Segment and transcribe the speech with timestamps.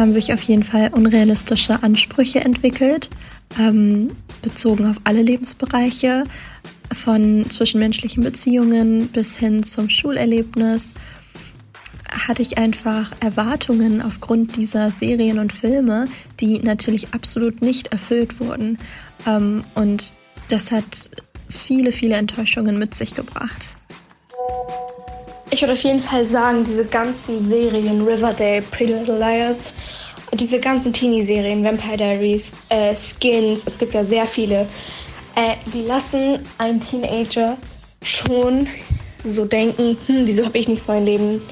[0.00, 3.10] Haben sich auf jeden Fall unrealistische Ansprüche entwickelt,
[3.58, 4.08] ähm,
[4.42, 6.24] bezogen auf alle Lebensbereiche,
[6.92, 10.94] von zwischenmenschlichen Beziehungen bis hin zum Schulerlebnis.
[12.26, 16.08] Hatte ich einfach Erwartungen aufgrund dieser Serien und Filme,
[16.40, 18.78] die natürlich absolut nicht erfüllt wurden.
[19.26, 20.14] Ähm, und
[20.48, 21.10] das hat
[21.48, 23.76] viele, viele Enttäuschungen mit sich gebracht.
[25.52, 29.72] Ich würde auf jeden Fall sagen, diese ganzen Serien, Riverdale, Pretty Little Liars,
[30.32, 34.68] diese ganzen Teenie-Serien, Vampire Diaries, äh, Skins, es gibt ja sehr viele,
[35.34, 37.56] äh, die lassen einen Teenager
[38.02, 38.66] schon
[39.24, 41.42] so denken, hm, wieso habe ich nicht so ein Leben?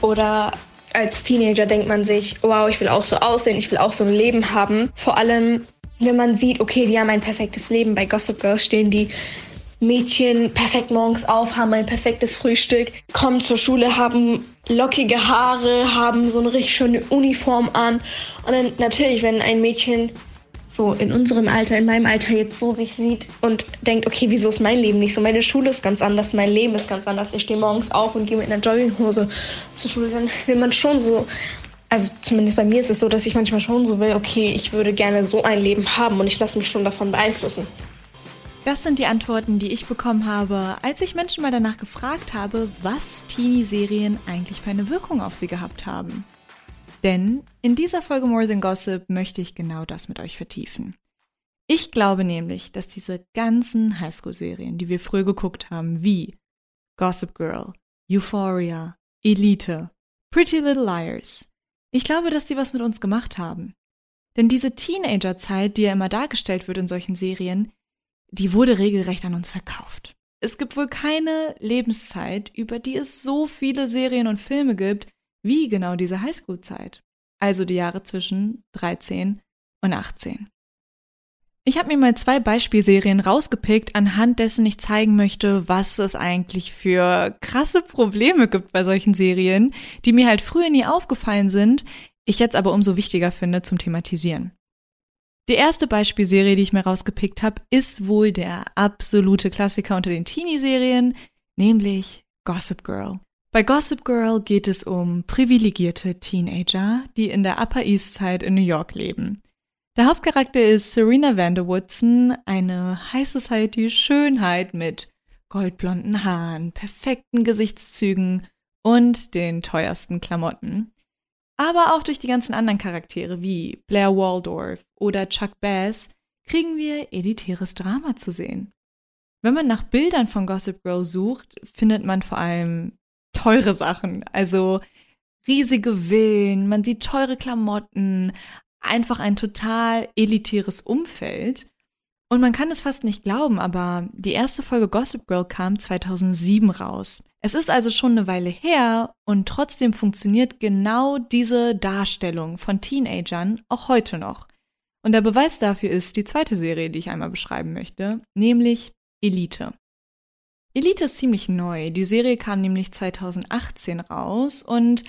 [0.00, 0.52] Oder
[0.94, 4.04] als Teenager denkt man sich, wow, ich will auch so aussehen, ich will auch so
[4.04, 4.90] ein Leben haben.
[4.94, 5.66] Vor allem,
[5.98, 7.94] wenn man sieht, okay, die haben ein perfektes Leben.
[7.94, 9.08] Bei Gossip Girl stehen die
[9.82, 16.30] Mädchen perfekt morgens auf, haben ein perfektes Frühstück, kommen zur Schule, haben lockige Haare, haben
[16.30, 18.00] so eine richtig schöne Uniform an.
[18.46, 20.12] Und dann natürlich, wenn ein Mädchen
[20.68, 24.50] so in unserem Alter, in meinem Alter jetzt so sich sieht und denkt, okay, wieso
[24.50, 25.20] ist mein Leben nicht so?
[25.20, 27.34] Meine Schule ist ganz anders, mein Leben ist ganz anders.
[27.34, 29.28] Ich stehe morgens auf und gehe mit einer Jogginghose
[29.74, 30.10] zur Schule.
[30.10, 31.26] Dann will man schon so,
[31.88, 34.72] also zumindest bei mir ist es so, dass ich manchmal schon so will, okay, ich
[34.72, 37.66] würde gerne so ein Leben haben und ich lasse mich schon davon beeinflussen.
[38.64, 42.68] Das sind die Antworten, die ich bekommen habe, als ich Menschen mal danach gefragt habe,
[42.80, 46.24] was Teenie-Serien eigentlich für eine Wirkung auf sie gehabt haben.
[47.02, 50.94] Denn in dieser Folge More Than Gossip möchte ich genau das mit euch vertiefen.
[51.66, 56.38] Ich glaube nämlich, dass diese ganzen Highschool-Serien, die wir früher geguckt haben, wie
[56.96, 57.72] Gossip Girl,
[58.08, 59.90] Euphoria, Elite,
[60.30, 61.48] Pretty Little Liars,
[61.90, 63.74] ich glaube, dass die was mit uns gemacht haben.
[64.36, 67.72] Denn diese Teenager-Zeit, die ja immer dargestellt wird in solchen Serien,
[68.32, 70.14] die wurde regelrecht an uns verkauft.
[70.40, 75.06] Es gibt wohl keine Lebenszeit, über die es so viele Serien und Filme gibt,
[75.44, 77.00] wie genau diese Highschool-Zeit.
[77.40, 79.40] Also die Jahre zwischen 13
[79.84, 80.48] und 18.
[81.64, 86.72] Ich habe mir mal zwei Beispielserien rausgepickt, anhand dessen ich zeigen möchte, was es eigentlich
[86.72, 89.72] für krasse Probleme gibt bei solchen Serien,
[90.04, 91.84] die mir halt früher nie aufgefallen sind,
[92.24, 94.52] ich jetzt aber umso wichtiger finde zum Thematisieren.
[95.52, 100.24] Die erste Beispielserie, die ich mir rausgepickt habe, ist wohl der absolute Klassiker unter den
[100.24, 101.14] Teenie-Serien,
[101.56, 103.20] nämlich Gossip Girl.
[103.50, 108.54] Bei Gossip Girl geht es um privilegierte Teenager, die in der Upper East Side in
[108.54, 109.42] New York leben.
[109.98, 115.10] Der Hauptcharakter ist Serena Vanderwoodson, eine High Society Schönheit mit
[115.50, 118.46] goldblonden Haaren, perfekten Gesichtszügen
[118.82, 120.92] und den teuersten Klamotten
[121.68, 126.10] aber auch durch die ganzen anderen Charaktere wie Blair Waldorf oder Chuck Bass
[126.46, 128.72] kriegen wir elitäres Drama zu sehen.
[129.42, 132.92] Wenn man nach Bildern von Gossip Girl sucht, findet man vor allem
[133.32, 134.80] teure Sachen, also
[135.48, 138.32] riesige Villen, man sieht teure Klamotten,
[138.80, 141.70] einfach ein total elitäres Umfeld.
[142.28, 146.70] Und man kann es fast nicht glauben, aber die erste Folge Gossip Girl kam 2007
[146.70, 147.24] raus.
[147.44, 153.60] Es ist also schon eine Weile her und trotzdem funktioniert genau diese Darstellung von Teenagern
[153.68, 154.46] auch heute noch.
[155.04, 159.74] Und der Beweis dafür ist die zweite Serie, die ich einmal beschreiben möchte, nämlich Elite.
[160.72, 161.90] Elite ist ziemlich neu.
[161.90, 165.02] Die Serie kam nämlich 2018 raus und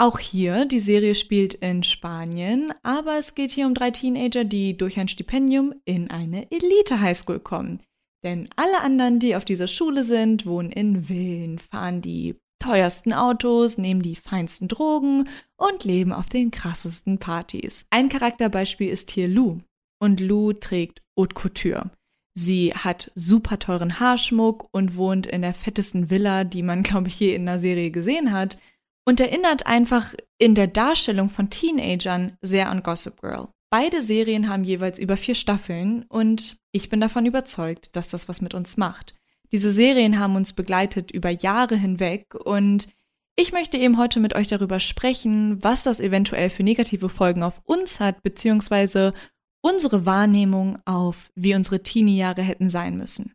[0.00, 4.76] auch hier, die Serie spielt in Spanien, aber es geht hier um drei Teenager, die
[4.76, 7.82] durch ein Stipendium in eine Elite-Highschool kommen.
[8.24, 13.78] Denn alle anderen, die auf dieser Schule sind, wohnen in Villen, fahren die teuersten Autos,
[13.78, 17.86] nehmen die feinsten Drogen und leben auf den krassesten Partys.
[17.90, 19.60] Ein Charakterbeispiel ist hier Lou.
[20.00, 21.90] Und Lou trägt Haute Couture.
[22.38, 27.18] Sie hat super teuren Haarschmuck und wohnt in der fettesten Villa, die man, glaube ich,
[27.18, 28.58] je in einer Serie gesehen hat.
[29.06, 33.48] Und erinnert einfach in der Darstellung von Teenagern sehr an Gossip Girl.
[33.70, 38.40] Beide Serien haben jeweils über vier Staffeln und ich bin davon überzeugt, dass das was
[38.40, 39.16] mit uns macht.
[39.50, 42.86] Diese Serien haben uns begleitet über Jahre hinweg und
[43.34, 47.60] ich möchte eben heute mit euch darüber sprechen, was das eventuell für negative Folgen auf
[47.64, 49.12] uns hat, beziehungsweise
[49.60, 53.34] unsere Wahrnehmung auf, wie unsere Teenie-Jahre hätten sein müssen.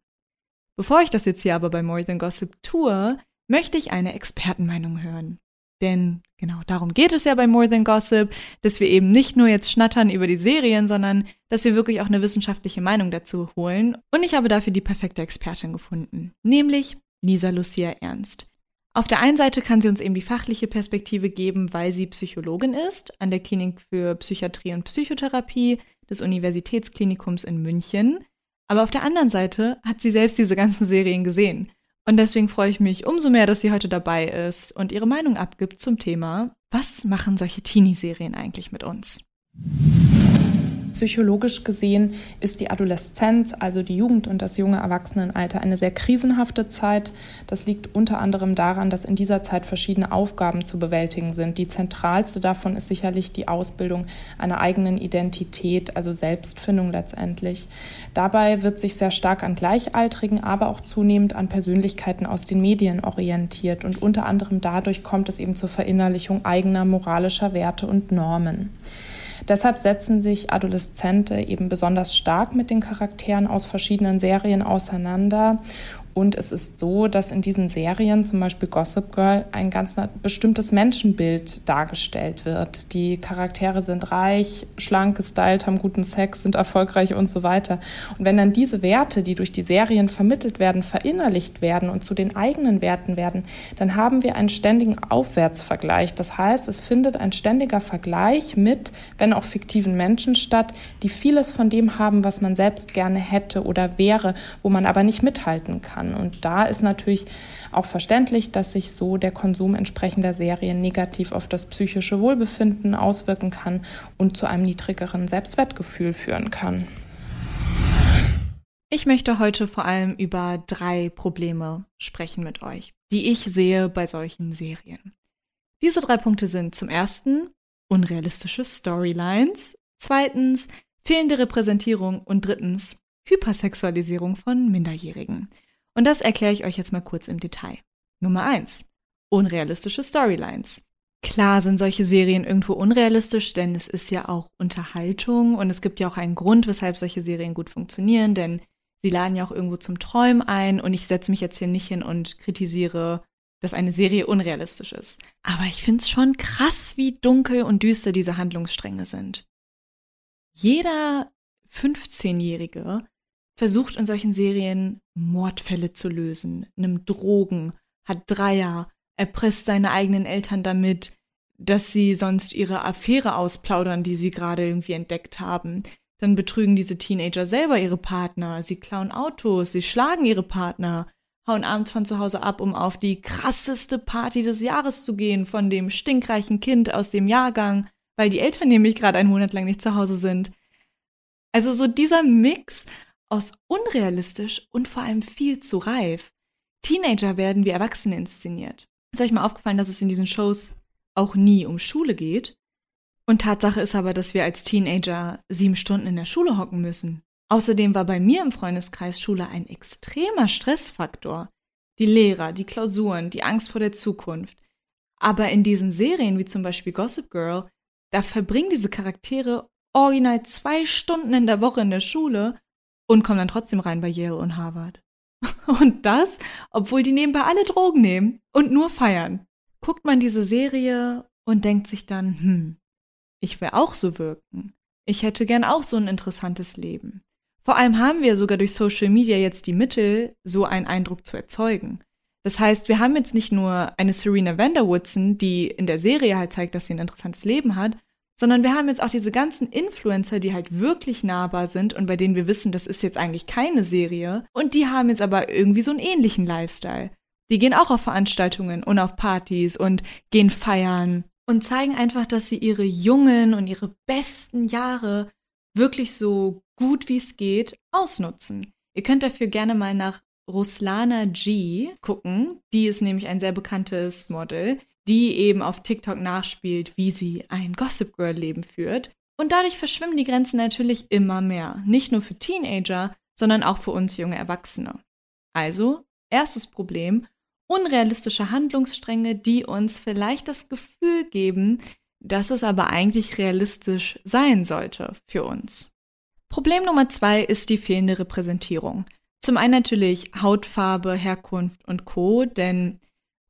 [0.77, 3.17] Bevor ich das jetzt hier aber bei More Than Gossip tue,
[3.47, 5.39] möchte ich eine Expertenmeinung hören.
[5.83, 9.49] Denn genau darum geht es ja bei More Than Gossip, dass wir eben nicht nur
[9.49, 13.97] jetzt schnattern über die Serien, sondern dass wir wirklich auch eine wissenschaftliche Meinung dazu holen.
[14.09, 18.47] Und ich habe dafür die perfekte Expertin gefunden, nämlich Lisa Lucia Ernst.
[18.95, 22.73] Auf der einen Seite kann sie uns eben die fachliche Perspektive geben, weil sie Psychologin
[22.73, 28.19] ist an der Klinik für Psychiatrie und Psychotherapie des Universitätsklinikums in München.
[28.69, 31.71] Aber auf der anderen Seite hat sie selbst diese ganzen Serien gesehen.
[32.05, 35.37] Und deswegen freue ich mich umso mehr, dass sie heute dabei ist und ihre Meinung
[35.37, 39.23] abgibt zum Thema, was machen solche Teenie-Serien eigentlich mit uns?
[41.03, 46.69] Psychologisch gesehen ist die Adoleszenz, also die Jugend und das junge Erwachsenenalter, eine sehr krisenhafte
[46.69, 47.11] Zeit.
[47.45, 51.57] Das liegt unter anderem daran, dass in dieser Zeit verschiedene Aufgaben zu bewältigen sind.
[51.57, 54.05] Die zentralste davon ist sicherlich die Ausbildung
[54.37, 57.67] einer eigenen Identität, also Selbstfindung letztendlich.
[58.13, 63.03] Dabei wird sich sehr stark an Gleichaltrigen, aber auch zunehmend an Persönlichkeiten aus den Medien
[63.03, 63.83] orientiert.
[63.83, 68.69] Und unter anderem dadurch kommt es eben zur Verinnerlichung eigener moralischer Werte und Normen.
[69.47, 75.61] Deshalb setzen sich Adoleszente eben besonders stark mit den Charakteren aus verschiedenen Serien auseinander
[76.13, 80.71] und es ist so, dass in diesen Serien, zum Beispiel Gossip Girl, ein ganz bestimmtes
[80.71, 82.93] Menschenbild dargestellt wird.
[82.93, 87.79] Die Charaktere sind reich, schlank gestylt, haben guten Sex, sind erfolgreich und so weiter.
[88.19, 92.13] Und wenn dann diese Werte, die durch die Serien vermittelt werden, verinnerlicht werden und zu
[92.13, 93.45] den eigenen Werten werden,
[93.77, 96.13] dann haben wir einen ständigen Aufwärtsvergleich.
[96.13, 101.49] Das heißt, es findet ein ständiger Vergleich mit, wenn auch fiktiven Menschen statt, die vieles
[101.49, 105.81] von dem haben, was man selbst gerne hätte oder wäre, wo man aber nicht mithalten
[105.81, 106.13] kann kann.
[106.13, 107.25] Und da ist natürlich
[107.71, 113.49] auch verständlich, dass sich so der Konsum entsprechender Serien negativ auf das psychische Wohlbefinden auswirken
[113.49, 113.81] kann
[114.17, 116.87] und zu einem niedrigeren Selbstwertgefühl führen kann.
[118.89, 124.05] Ich möchte heute vor allem über drei Probleme sprechen mit euch, die ich sehe bei
[124.05, 125.13] solchen Serien.
[125.81, 127.49] Diese drei Punkte sind zum ersten
[127.89, 130.67] unrealistische Storylines, zweitens
[131.03, 135.49] fehlende Repräsentierung und drittens Hypersexualisierung von Minderjährigen.
[135.95, 137.79] Und das erkläre ich euch jetzt mal kurz im Detail.
[138.19, 138.89] Nummer eins:
[139.29, 140.81] Unrealistische Storylines.
[141.23, 146.01] Klar sind solche Serien irgendwo unrealistisch, denn es ist ja auch Unterhaltung und es gibt
[146.01, 148.61] ja auch einen Grund, weshalb solche Serien gut funktionieren, denn
[149.01, 151.87] sie laden ja auch irgendwo zum Träumen ein und ich setze mich jetzt hier nicht
[151.87, 153.23] hin und kritisiere,
[153.61, 155.21] dass eine Serie unrealistisch ist.
[155.43, 159.47] Aber ich finde es schon krass, wie dunkel und düster diese Handlungsstränge sind.
[160.53, 161.31] Jeder
[161.71, 163.05] 15-Jährige
[163.55, 167.73] versucht in solchen Serien Mordfälle zu lösen, nimmt Drogen,
[168.05, 171.13] hat Dreier, erpresst seine eigenen Eltern damit,
[171.57, 175.83] dass sie sonst ihre Affäre ausplaudern, die sie gerade irgendwie entdeckt haben.
[176.19, 181.07] Dann betrügen diese Teenager selber ihre Partner, sie klauen Autos, sie schlagen ihre Partner,
[181.47, 185.45] hauen abends von zu Hause ab, um auf die krasseste Party des Jahres zu gehen
[185.45, 189.65] von dem stinkreichen Kind aus dem Jahrgang, weil die Eltern nämlich gerade einen Monat lang
[189.65, 190.51] nicht zu Hause sind.
[191.51, 192.85] Also so dieser Mix
[193.33, 196.31] aus unrealistisch und vor allem viel zu reif.
[196.83, 198.87] Teenager werden wie Erwachsene inszeniert.
[199.11, 200.73] Ist euch mal aufgefallen, dass es in diesen Shows
[201.15, 202.55] auch nie um Schule geht?
[203.25, 207.23] Und Tatsache ist aber, dass wir als Teenager sieben Stunden in der Schule hocken müssen.
[207.49, 211.49] Außerdem war bei mir im Freundeskreis Schule ein extremer Stressfaktor.
[211.97, 214.57] Die Lehrer, die Klausuren, die Angst vor der Zukunft.
[215.19, 217.67] Aber in diesen Serien wie zum Beispiel Gossip Girl,
[218.11, 222.59] da verbringen diese Charaktere original zwei Stunden in der Woche in der Schule
[223.07, 225.01] und kommen dann trotzdem rein bei Yale und Harvard.
[225.67, 226.39] Und das,
[226.71, 229.45] obwohl die nebenbei alle Drogen nehmen und nur feiern.
[229.81, 232.77] Guckt man diese Serie und denkt sich dann, hm,
[233.41, 234.73] ich will auch so wirken.
[235.05, 237.21] Ich hätte gern auch so ein interessantes Leben.
[237.65, 241.37] Vor allem haben wir sogar durch Social Media jetzt die Mittel, so einen Eindruck zu
[241.37, 241.99] erzeugen.
[242.43, 246.51] Das heißt, wir haben jetzt nicht nur eine Serena Vanderwoodson, die in der Serie halt
[246.51, 247.97] zeigt, dass sie ein interessantes Leben hat,
[248.39, 252.15] sondern wir haben jetzt auch diese ganzen Influencer, die halt wirklich nahbar sind und bei
[252.15, 254.45] denen wir wissen, das ist jetzt eigentlich keine Serie.
[254.53, 257.11] Und die haben jetzt aber irgendwie so einen ähnlichen Lifestyle.
[257.51, 262.49] Die gehen auch auf Veranstaltungen und auf Partys und gehen feiern und zeigen einfach, dass
[262.49, 265.29] sie ihre jungen und ihre besten Jahre
[265.75, 268.73] wirklich so gut wie es geht ausnutzen.
[268.95, 272.59] Ihr könnt dafür gerne mal nach Ruslana G gucken.
[272.73, 277.73] Die ist nämlich ein sehr bekanntes Model die eben auf TikTok nachspielt, wie sie ein
[277.73, 279.11] Gossip Girl Leben führt.
[279.37, 281.81] Und dadurch verschwimmen die Grenzen natürlich immer mehr.
[281.85, 284.99] Nicht nur für Teenager, sondern auch für uns junge Erwachsene.
[285.53, 287.27] Also, erstes Problem,
[287.67, 291.79] unrealistische Handlungsstränge, die uns vielleicht das Gefühl geben,
[292.19, 295.91] dass es aber eigentlich realistisch sein sollte für uns.
[296.49, 299.05] Problem Nummer zwei ist die fehlende Repräsentierung.
[299.41, 302.99] Zum einen natürlich Hautfarbe, Herkunft und Co., denn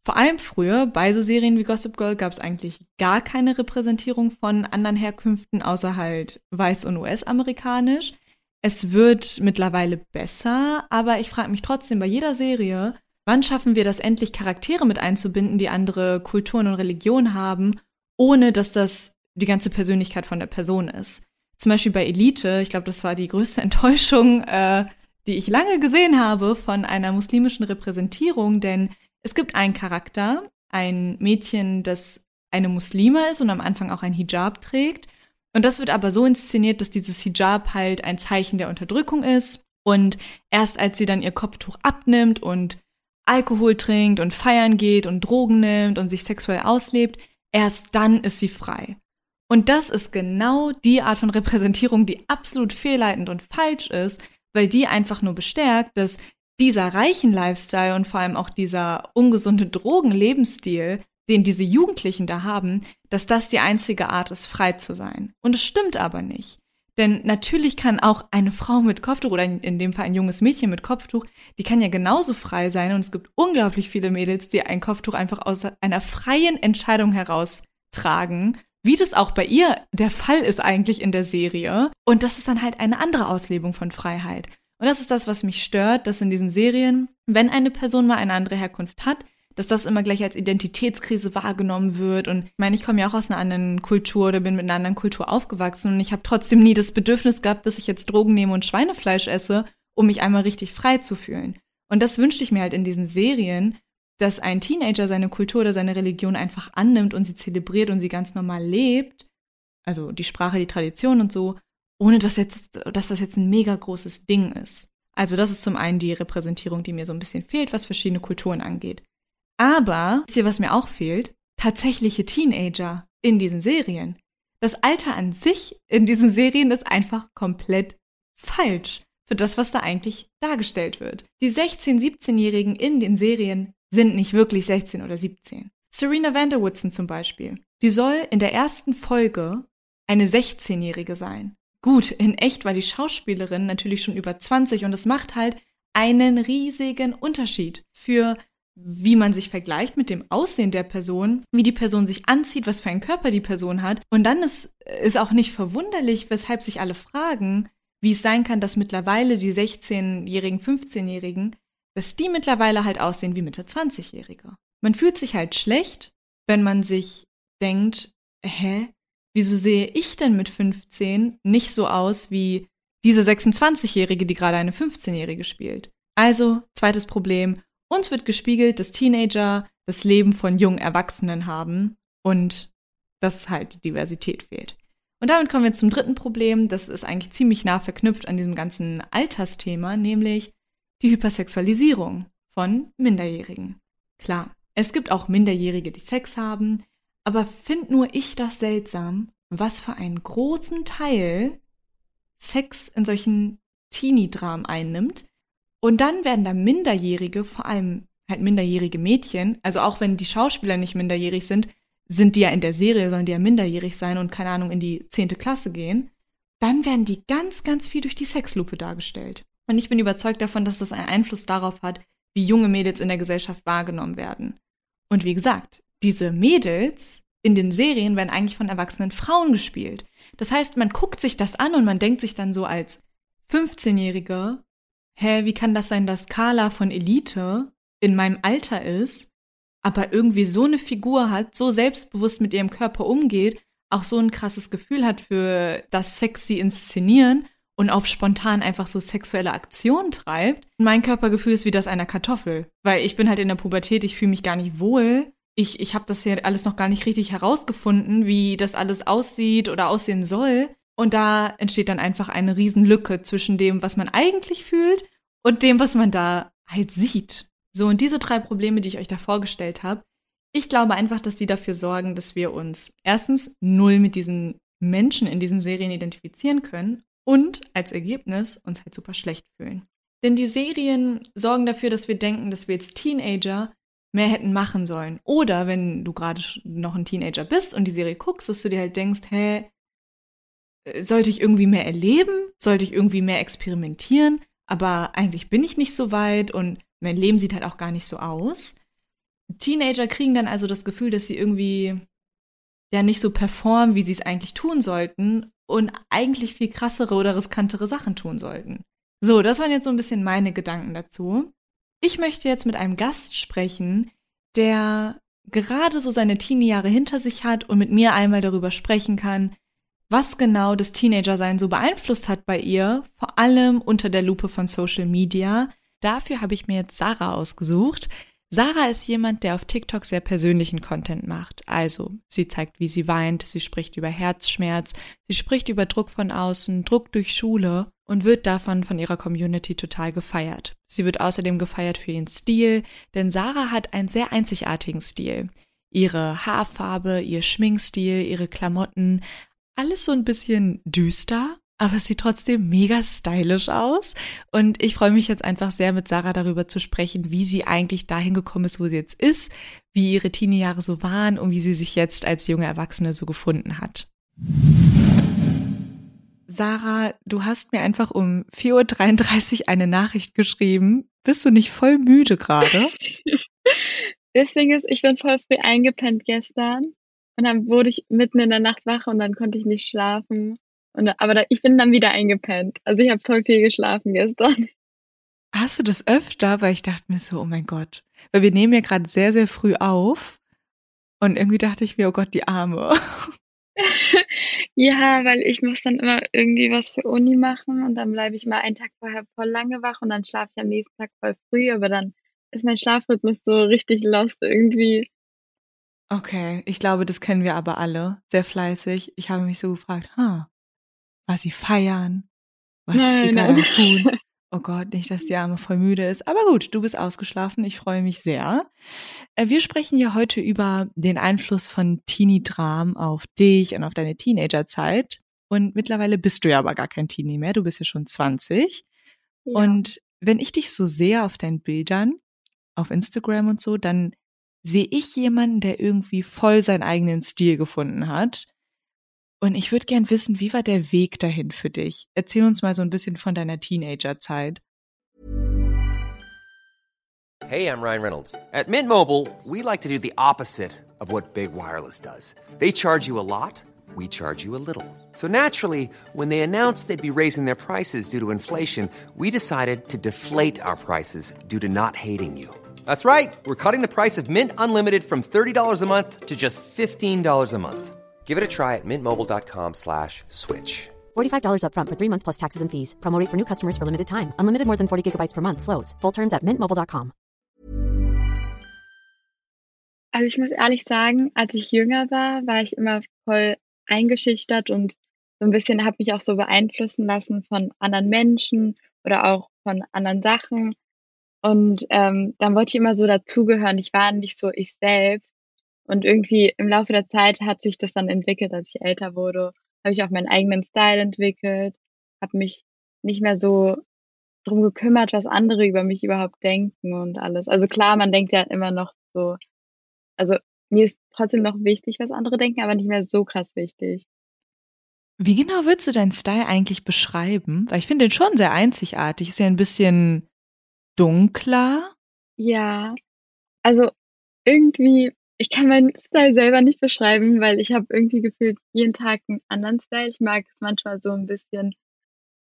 [0.05, 4.31] vor allem früher bei so Serien wie Gossip Girl gab es eigentlich gar keine Repräsentierung
[4.31, 8.13] von anderen Herkünften, außer halt weiß und US-amerikanisch.
[8.61, 12.95] Es wird mittlerweile besser, aber ich frage mich trotzdem bei jeder Serie,
[13.25, 17.79] wann schaffen wir das endlich, Charaktere mit einzubinden, die andere Kulturen und Religionen haben,
[18.17, 21.23] ohne dass das die ganze Persönlichkeit von der Person ist.
[21.57, 24.85] Zum Beispiel bei Elite, ich glaube, das war die größte Enttäuschung, äh,
[25.27, 28.89] die ich lange gesehen habe von einer muslimischen Repräsentierung, denn
[29.23, 34.13] es gibt einen Charakter, ein Mädchen, das eine Muslima ist und am Anfang auch ein
[34.13, 35.07] Hijab trägt.
[35.53, 39.65] Und das wird aber so inszeniert, dass dieses Hijab halt ein Zeichen der Unterdrückung ist.
[39.83, 40.17] Und
[40.49, 42.77] erst als sie dann ihr Kopftuch abnimmt und
[43.25, 48.39] Alkohol trinkt und feiern geht und Drogen nimmt und sich sexuell auslebt, erst dann ist
[48.39, 48.97] sie frei.
[49.49, 54.21] Und das ist genau die Art von Repräsentierung, die absolut fehlleitend und falsch ist,
[54.53, 56.17] weil die einfach nur bestärkt, dass
[56.59, 62.83] dieser reichen Lifestyle und vor allem auch dieser ungesunde Drogenlebensstil, den diese Jugendlichen da haben,
[63.09, 65.33] dass das die einzige Art ist, frei zu sein.
[65.41, 66.59] Und es stimmt aber nicht.
[66.97, 70.69] Denn natürlich kann auch eine Frau mit Kopftuch oder in dem Fall ein junges Mädchen
[70.69, 71.25] mit Kopftuch,
[71.57, 72.93] die kann ja genauso frei sein.
[72.93, 77.63] Und es gibt unglaublich viele Mädels, die ein Kopftuch einfach aus einer freien Entscheidung heraus
[77.91, 78.59] tragen.
[78.83, 81.89] Wie das auch bei ihr der Fall ist eigentlich in der Serie.
[82.05, 84.47] Und das ist dann halt eine andere Auslebung von Freiheit.
[84.79, 88.17] Und das ist das, was mich stört, dass in diesen Serien, wenn eine Person mal
[88.17, 89.25] eine andere Herkunft hat,
[89.55, 92.27] dass das immer gleich als Identitätskrise wahrgenommen wird.
[92.27, 94.73] Und ich meine, ich komme ja auch aus einer anderen Kultur oder bin mit einer
[94.73, 98.33] anderen Kultur aufgewachsen und ich habe trotzdem nie das Bedürfnis gehabt, dass ich jetzt Drogen
[98.33, 99.65] nehme und Schweinefleisch esse,
[99.95, 101.59] um mich einmal richtig frei zu fühlen.
[101.89, 103.77] Und das wünschte ich mir halt in diesen Serien,
[104.17, 108.09] dass ein Teenager seine Kultur oder seine Religion einfach annimmt und sie zelebriert und sie
[108.09, 109.29] ganz normal lebt.
[109.85, 111.57] Also die Sprache, die Tradition und so,
[111.99, 114.89] ohne dass, jetzt, dass das jetzt ein mega großes Ding ist.
[115.15, 118.19] Also das ist zum einen die Repräsentierung, die mir so ein bisschen fehlt, was verschiedene
[118.19, 119.03] Kulturen angeht.
[119.57, 121.33] Aber, wisst ihr, was mir auch fehlt?
[121.57, 124.17] Tatsächliche Teenager in diesen Serien.
[124.59, 127.97] Das Alter an sich in diesen Serien ist einfach komplett
[128.35, 131.25] falsch für das, was da eigentlich dargestellt wird.
[131.41, 135.69] Die 16-, 17-Jährigen in den Serien sind nicht wirklich 16 oder 17.
[135.93, 137.55] Serena Vanderwoodson zum Beispiel.
[137.81, 139.63] Die soll in der ersten Folge
[140.07, 141.55] eine 16-Jährige sein.
[141.83, 145.57] Gut, in echt war die Schauspielerin natürlich schon über 20 und es macht halt
[145.93, 148.35] einen riesigen Unterschied für
[148.75, 152.79] wie man sich vergleicht mit dem Aussehen der Person, wie die Person sich anzieht, was
[152.79, 154.01] für einen Körper die Person hat.
[154.09, 157.69] Und dann ist, ist auch nicht verwunderlich, weshalb sich alle fragen,
[158.01, 161.55] wie es sein kann, dass mittlerweile die 16-Jährigen, 15-Jährigen,
[161.95, 164.55] dass die mittlerweile halt aussehen wie Mitte 20-Jährige.
[164.81, 166.11] Man fühlt sich halt schlecht,
[166.47, 167.25] wenn man sich
[167.61, 168.11] denkt,
[168.43, 168.89] hä,
[169.33, 172.67] wieso sehe ich denn mit 15 nicht so aus wie
[173.03, 175.89] diese 26-Jährige, die gerade eine 15-Jährige spielt?
[176.15, 182.71] Also, zweites Problem, uns wird gespiegelt, dass Teenager das Leben von jungen Erwachsenen haben und
[183.19, 184.77] dass halt Diversität fehlt.
[185.21, 188.55] Und damit kommen wir zum dritten Problem, das ist eigentlich ziemlich nah verknüpft an diesem
[188.55, 190.51] ganzen Altersthema, nämlich
[191.01, 193.79] die Hypersexualisierung von Minderjährigen.
[194.17, 196.83] Klar, es gibt auch Minderjährige, die Sex haben,
[197.23, 201.59] aber find nur ich das seltsam, was für einen großen Teil
[202.39, 203.59] Sex in solchen
[203.91, 205.25] Teenie-Dramen einnimmt.
[205.79, 210.77] Und dann werden da Minderjährige, vor allem halt minderjährige Mädchen, also auch wenn die Schauspieler
[210.77, 211.67] nicht minderjährig sind,
[212.07, 214.79] sind die ja in der Serie, sollen die ja minderjährig sein und keine Ahnung in
[214.79, 216.09] die zehnte Klasse gehen,
[216.59, 219.45] dann werden die ganz, ganz viel durch die Sexlupe dargestellt.
[219.67, 222.01] Und ich bin überzeugt davon, dass das einen Einfluss darauf hat,
[222.33, 224.59] wie junge Mädels in der Gesellschaft wahrgenommen werden.
[225.09, 230.05] Und wie gesagt, diese Mädels in den Serien werden eigentlich von erwachsenen Frauen gespielt.
[230.37, 233.01] Das heißt, man guckt sich das an und man denkt sich dann so als
[233.51, 234.59] 15-Jähriger,
[235.15, 239.31] hä, wie kann das sein, dass Carla von Elite in meinem Alter ist,
[239.81, 244.31] aber irgendwie so eine Figur hat, so selbstbewusst mit ihrem Körper umgeht, auch so ein
[244.31, 250.67] krasses Gefühl hat für das sexy Inszenieren und auf spontan einfach so sexuelle Aktionen treibt.
[250.77, 254.15] Mein Körpergefühl ist wie das einer Kartoffel, weil ich bin halt in der Pubertät, ich
[254.15, 255.32] fühle mich gar nicht wohl.
[255.55, 259.69] Ich, ich habe das hier alles noch gar nicht richtig herausgefunden, wie das alles aussieht
[259.69, 260.69] oder aussehen soll.
[260.95, 265.03] Und da entsteht dann einfach eine Riesenlücke zwischen dem, was man eigentlich fühlt
[265.43, 267.49] und dem, was man da halt sieht.
[267.71, 270.03] So, und diese drei Probleme, die ich euch da vorgestellt habe,
[270.55, 275.27] ich glaube einfach, dass die dafür sorgen, dass wir uns erstens null mit diesen Menschen
[275.27, 279.87] in diesen Serien identifizieren können und als Ergebnis uns halt super schlecht fühlen.
[280.23, 283.73] Denn die Serien sorgen dafür, dass wir denken, dass wir jetzt Teenager
[284.13, 285.19] mehr hätten machen sollen.
[285.23, 288.79] Oder wenn du gerade noch ein Teenager bist und die Serie guckst, dass du dir
[288.79, 289.69] halt denkst, hä,
[290.85, 292.51] äh, sollte ich irgendwie mehr erleben?
[292.57, 294.41] Sollte ich irgendwie mehr experimentieren?
[294.67, 298.07] Aber eigentlich bin ich nicht so weit und mein Leben sieht halt auch gar nicht
[298.07, 298.75] so aus.
[299.59, 301.99] Teenager kriegen dann also das Gefühl, dass sie irgendwie
[302.93, 307.35] ja nicht so performen, wie sie es eigentlich tun sollten und eigentlich viel krassere oder
[307.35, 308.83] riskantere Sachen tun sollten.
[309.21, 311.51] So, das waren jetzt so ein bisschen meine Gedanken dazu.
[312.05, 314.11] Ich möchte jetzt mit einem Gast sprechen,
[314.57, 319.55] der gerade so seine Teenie-Jahre hinter sich hat und mit mir einmal darüber sprechen kann,
[320.09, 324.67] was genau das Teenager-Sein so beeinflusst hat bei ihr, vor allem unter der Lupe von
[324.67, 325.69] Social Media.
[326.01, 328.09] Dafür habe ich mir jetzt Sarah ausgesucht.
[328.53, 331.63] Sarah ist jemand, der auf TikTok sehr persönlichen Content macht.
[331.65, 334.93] Also, sie zeigt, wie sie weint, sie spricht über Herzschmerz,
[335.27, 339.73] sie spricht über Druck von außen, Druck durch Schule und wird davon von ihrer Community
[339.73, 340.75] total gefeiert.
[340.85, 342.83] Sie wird außerdem gefeiert für ihren Stil,
[343.15, 345.49] denn Sarah hat einen sehr einzigartigen Stil.
[345.91, 349.21] Ihre Haarfarbe, ihr Schminkstil, ihre Klamotten,
[349.75, 354.15] alles so ein bisschen düster, aber es sieht trotzdem mega stylisch aus.
[354.51, 358.07] Und ich freue mich jetzt einfach sehr, mit Sarah darüber zu sprechen, wie sie eigentlich
[358.07, 359.51] dahin gekommen ist, wo sie jetzt ist,
[359.93, 363.79] wie ihre Teenie-Jahre so waren und wie sie sich jetzt als junge Erwachsene so gefunden
[363.79, 364.07] hat.
[366.47, 371.09] Sarah, du hast mir einfach um 4.33 Uhr eine Nachricht geschrieben.
[371.23, 372.87] Bist du nicht voll müde gerade?
[374.33, 376.93] das Ding ist, ich bin voll früh eingepennt gestern.
[377.35, 380.59] Und dann wurde ich mitten in der Nacht wach und dann konnte ich nicht schlafen.
[380.93, 382.77] Und, aber da, ich bin dann wieder eingepennt.
[382.83, 384.69] Also ich habe voll viel geschlafen gestern.
[385.55, 386.61] Hast du das öfter?
[386.61, 388.03] Weil ich dachte mir so, oh mein Gott.
[388.31, 390.39] Weil wir nehmen ja gerade sehr, sehr früh auf.
[391.19, 392.93] Und irgendwie dachte ich mir, oh Gott, die Arme.
[394.75, 398.45] ja, weil ich muss dann immer irgendwie was für Uni machen und dann bleibe ich
[398.45, 401.35] mal einen Tag vorher voll lange wach und dann schlafe ich am nächsten Tag voll
[401.49, 402.13] früh, aber dann
[402.51, 405.07] ist mein Schlafrhythmus so richtig lost irgendwie.
[406.09, 408.21] Okay, ich glaube, das kennen wir aber alle.
[408.31, 409.13] Sehr fleißig.
[409.15, 410.49] Ich habe mich so gefragt, ha,
[411.25, 412.29] was sie feiern,
[412.85, 414.19] was nein, sie gerade tun.
[414.51, 416.27] Oh Gott, nicht, dass die Arme voll müde ist.
[416.27, 417.63] Aber gut, du bist ausgeschlafen.
[417.63, 418.69] Ich freue mich sehr.
[419.35, 424.15] Äh, wir sprechen ja heute über den Einfluss von Teenie-Dram auf dich und auf deine
[424.15, 425.21] Teenagerzeit.
[425.47, 427.53] Und mittlerweile bist du ja aber gar kein Teenie mehr.
[427.53, 428.85] Du bist ja schon 20.
[429.45, 429.59] Ja.
[429.59, 432.13] Und wenn ich dich so sehe auf deinen Bildern,
[432.75, 434.11] auf Instagram und so, dann
[434.61, 438.45] sehe ich jemanden, der irgendwie voll seinen eigenen Stil gefunden hat
[439.43, 442.07] und ich würde gern wissen, wie war der Weg dahin für dich?
[442.15, 444.61] Erzähl uns mal so ein bisschen von deiner Teenagerzeit.
[447.49, 448.35] Hey, I'm Ryan Reynolds.
[448.53, 452.35] At Mint Mobile, we like to do the opposite of what Big Wireless does.
[452.59, 453.61] They charge you a lot,
[453.97, 454.85] we charge you a little.
[455.11, 459.89] So naturally, when they announced they'd be raising their prices due to inflation, we decided
[459.89, 462.47] to deflate our prices due to not hating you.
[462.85, 463.33] That's right.
[463.45, 467.57] We're cutting the price of Mint Unlimited from $30 a month to just $15 a
[467.57, 468.02] month.
[468.25, 470.89] Give it a try at mintmobile.com slash switch.
[471.15, 472.95] $45 upfront for three months plus taxes and fees.
[473.01, 474.33] Promote for new customers for limited time.
[474.39, 475.61] Unlimited more than 40 gigabytes per month.
[475.61, 475.95] Slows.
[476.01, 477.13] Full terms at mintmobile.com.
[480.13, 483.57] Also ich muss ehrlich sagen, als ich jünger war, war ich immer voll
[483.87, 484.93] eingeschüchtert und
[485.39, 489.83] so ein bisschen habe mich auch so beeinflussen lassen von anderen Menschen oder auch von
[489.91, 490.75] anderen Sachen.
[491.41, 493.79] Und ähm, dann wollte ich immer so dazugehören.
[493.79, 495.32] Ich war nicht so ich selbst.
[495.87, 499.51] Und irgendwie im Laufe der Zeit hat sich das dann entwickelt, als ich älter wurde,
[499.83, 501.75] habe ich auch meinen eigenen Style entwickelt,
[502.21, 502.63] habe mich
[503.03, 503.77] nicht mehr so
[504.45, 507.47] drum gekümmert, was andere über mich überhaupt denken und alles.
[507.47, 509.35] Also klar, man denkt ja immer noch so,
[510.17, 510.35] also
[510.69, 514.05] mir ist trotzdem noch wichtig, was andere denken, aber nicht mehr so krass wichtig.
[515.17, 517.67] Wie genau würdest du deinen Style eigentlich beschreiben?
[517.69, 519.29] Weil ich finde den schon sehr einzigartig.
[519.29, 520.27] Ist ja ein bisschen
[520.97, 521.93] dunkler.
[522.35, 522.95] Ja,
[523.61, 523.91] also
[524.43, 525.13] irgendwie
[525.43, 529.41] ich kann meinen Style selber nicht beschreiben, weil ich habe irgendwie gefühlt jeden Tag einen
[529.49, 530.07] anderen Style.
[530.07, 531.75] Ich mag es manchmal so ein bisschen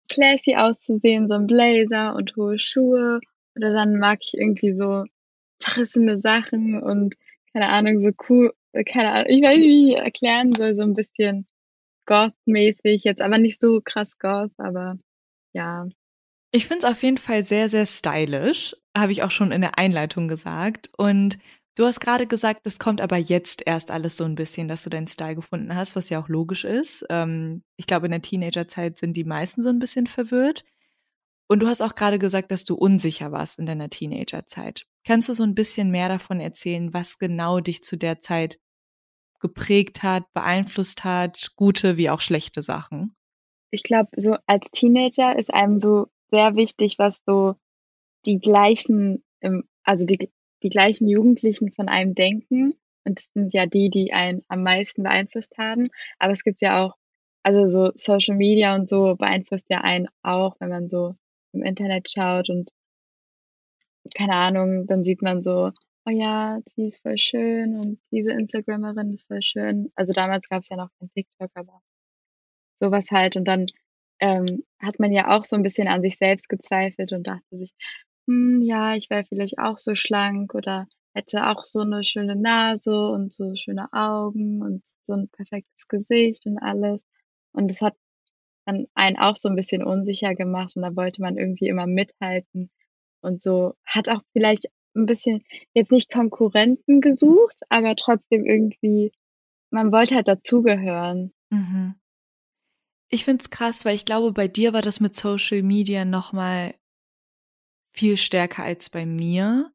[0.08, 3.18] classy auszusehen, so ein Blazer und hohe Schuhe.
[3.56, 5.04] Oder dann mag ich irgendwie so
[5.58, 7.16] zerrissene Sachen und
[7.52, 8.54] keine Ahnung, so cool,
[8.86, 11.46] keine Ahnung, ich weiß nicht, wie ich erklären soll, so ein bisschen
[12.06, 14.96] Goth-mäßig, jetzt aber nicht so krass Goth, aber
[15.52, 15.88] ja.
[16.52, 19.76] Ich finde es auf jeden Fall sehr, sehr stylisch, habe ich auch schon in der
[19.76, 20.88] Einleitung gesagt.
[20.96, 21.38] Und
[21.74, 24.90] Du hast gerade gesagt, es kommt aber jetzt erst alles so ein bisschen, dass du
[24.90, 27.04] deinen Style gefunden hast, was ja auch logisch ist.
[27.08, 30.64] Ähm, ich glaube, in der Teenagerzeit sind die meisten so ein bisschen verwirrt.
[31.48, 34.84] Und du hast auch gerade gesagt, dass du unsicher warst in deiner Teenagerzeit.
[35.04, 38.58] Kannst du so ein bisschen mehr davon erzählen, was genau dich zu der Zeit
[39.40, 43.16] geprägt hat, beeinflusst hat, gute wie auch schlechte Sachen?
[43.70, 47.56] Ich glaube, so als Teenager ist einem so sehr wichtig, was so
[48.24, 49.24] die gleichen,
[49.82, 50.30] also die
[50.62, 52.74] die gleichen Jugendlichen von einem denken.
[53.04, 55.88] Und das sind ja die, die einen am meisten beeinflusst haben.
[56.18, 56.96] Aber es gibt ja auch
[57.42, 61.14] also so Social Media und so beeinflusst ja einen auch, wenn man so
[61.52, 62.70] im Internet schaut und
[64.14, 65.72] keine Ahnung, dann sieht man so,
[66.06, 69.92] oh ja, die ist voll schön und diese Instagrammerin ist voll schön.
[69.94, 71.80] Also damals gab es ja noch kein TikTok, aber
[72.76, 73.36] sowas halt.
[73.36, 73.66] Und dann
[74.20, 77.72] ähm, hat man ja auch so ein bisschen an sich selbst gezweifelt und dachte sich,
[78.26, 82.96] hm, ja, ich wäre vielleicht auch so schlank oder hätte auch so eine schöne Nase
[82.96, 87.04] und so schöne Augen und so ein perfektes Gesicht und alles.
[87.52, 87.94] Und das hat
[88.64, 92.70] dann einen auch so ein bisschen unsicher gemacht und da wollte man irgendwie immer mithalten
[93.20, 93.74] und so.
[93.84, 99.12] Hat auch vielleicht ein bisschen jetzt nicht Konkurrenten gesucht, aber trotzdem irgendwie,
[99.70, 101.32] man wollte halt dazugehören.
[101.50, 101.94] Mhm.
[103.08, 106.74] Ich find's krass, weil ich glaube, bei dir war das mit Social Media nochmal
[107.92, 109.72] viel stärker als bei mir.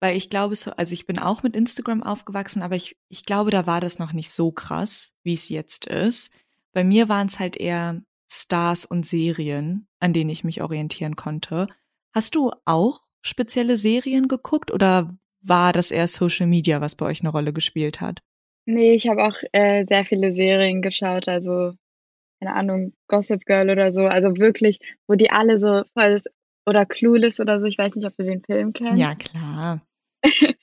[0.00, 3.50] Weil ich glaube, so, also ich bin auch mit Instagram aufgewachsen, aber ich, ich glaube,
[3.50, 6.32] da war das noch nicht so krass, wie es jetzt ist.
[6.72, 11.66] Bei mir waren es halt eher Stars und Serien, an denen ich mich orientieren konnte.
[12.14, 17.20] Hast du auch spezielle Serien geguckt oder war das eher Social Media, was bei euch
[17.20, 18.22] eine Rolle gespielt hat?
[18.66, 21.72] Nee, ich habe auch äh, sehr viele Serien geschaut, also
[22.40, 26.20] keine Ahnung, Gossip Girl oder so, also wirklich, wo die alle so voll
[26.66, 28.98] oder Clueless oder so, ich weiß nicht, ob du den Film kennst.
[28.98, 29.82] Ja, klar.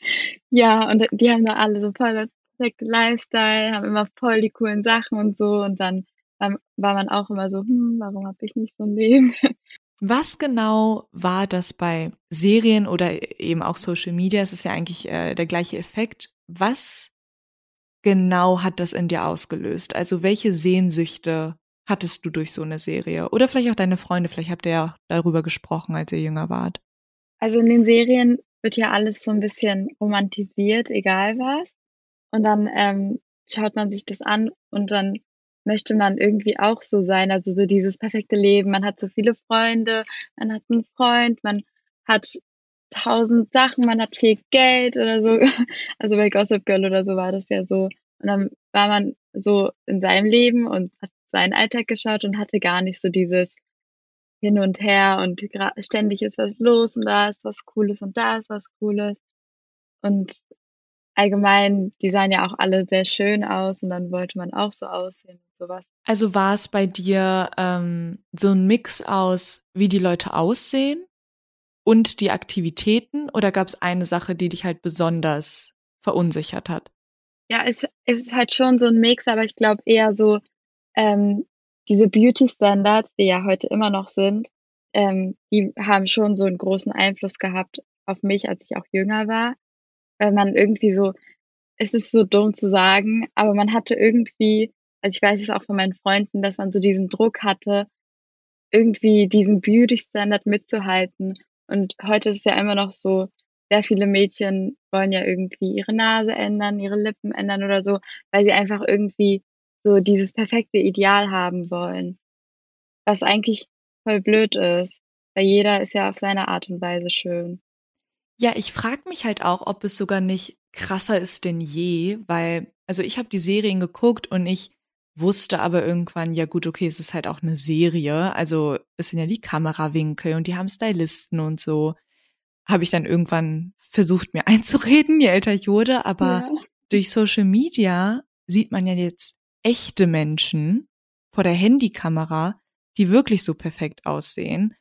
[0.49, 4.83] ja, und die haben da alle so voll perfekte Lifestyle, haben immer voll die coolen
[4.83, 6.05] Sachen und so und dann
[6.39, 9.33] war, war man auch immer so, hm, warum habe ich nicht so ein Leben?
[9.99, 14.41] Was genau war das bei Serien oder eben auch Social Media?
[14.41, 16.29] Es ist ja eigentlich äh, der gleiche Effekt.
[16.47, 17.13] Was
[18.03, 19.95] genau hat das in dir ausgelöst?
[19.95, 21.57] Also welche Sehnsüchte
[21.87, 23.29] hattest du durch so eine Serie?
[23.29, 26.79] Oder vielleicht auch deine Freunde, vielleicht habt ihr ja darüber gesprochen, als ihr jünger wart.
[27.39, 31.75] Also in den Serien wird ja alles so ein bisschen romantisiert, egal was.
[32.31, 35.19] Und dann ähm, schaut man sich das an und dann
[35.63, 37.31] möchte man irgendwie auch so sein.
[37.31, 38.71] Also so dieses perfekte Leben.
[38.71, 40.03] Man hat so viele Freunde,
[40.35, 41.63] man hat einen Freund, man
[42.05, 42.27] hat
[42.89, 45.39] tausend Sachen, man hat viel Geld oder so.
[45.99, 47.89] Also bei Gossip Girl oder so war das ja so.
[48.19, 52.59] Und dann war man so in seinem Leben und hat seinen Alltag geschaut und hatte
[52.59, 53.55] gar nicht so dieses
[54.39, 55.41] hin und her und
[55.79, 59.19] ständig ist was los und da ist was Cooles und da ist was Cooles.
[60.01, 60.33] Und
[61.15, 64.85] allgemein, die sahen ja auch alle sehr schön aus und dann wollte man auch so
[64.85, 65.85] aussehen und sowas.
[66.05, 71.03] Also war es bei dir ähm, so ein Mix aus, wie die Leute aussehen
[71.83, 76.91] und die Aktivitäten oder gab es eine Sache, die dich halt besonders verunsichert hat?
[77.49, 80.39] Ja, es, es ist halt schon so ein Mix, aber ich glaube eher so
[80.97, 81.45] ähm,
[81.87, 84.49] diese Beauty Standards, die ja heute immer noch sind,
[84.93, 89.29] ähm, die haben schon so einen großen Einfluss gehabt auf mich, als ich auch jünger
[89.29, 89.55] war
[90.19, 91.13] weil man irgendwie so,
[91.77, 95.63] es ist so dumm zu sagen, aber man hatte irgendwie, also ich weiß es auch
[95.63, 97.87] von meinen Freunden, dass man so diesen Druck hatte,
[98.71, 101.37] irgendwie diesen Beauty-Standard mitzuhalten.
[101.67, 103.29] Und heute ist es ja immer noch so,
[103.69, 107.99] sehr viele Mädchen wollen ja irgendwie ihre Nase ändern, ihre Lippen ändern oder so,
[108.31, 109.43] weil sie einfach irgendwie
[109.83, 112.17] so dieses perfekte Ideal haben wollen.
[113.05, 113.67] Was eigentlich
[114.03, 115.01] voll blöd ist,
[115.35, 117.61] weil jeder ist ja auf seine Art und Weise schön.
[118.39, 122.71] Ja, ich frage mich halt auch, ob es sogar nicht krasser ist denn je, weil,
[122.85, 124.71] also ich habe die Serien geguckt und ich
[125.15, 129.19] wusste aber irgendwann, ja gut, okay, es ist halt auch eine Serie, also es sind
[129.19, 131.95] ja die Kamerawinkel und die haben Stylisten und so.
[132.67, 136.51] Habe ich dann irgendwann versucht, mir einzureden, je älter ich wurde, aber ja.
[136.89, 139.36] durch Social Media sieht man ja jetzt
[139.67, 140.87] echte Menschen
[141.35, 142.57] vor der Handykamera,
[142.97, 144.73] die wirklich so perfekt aussehen.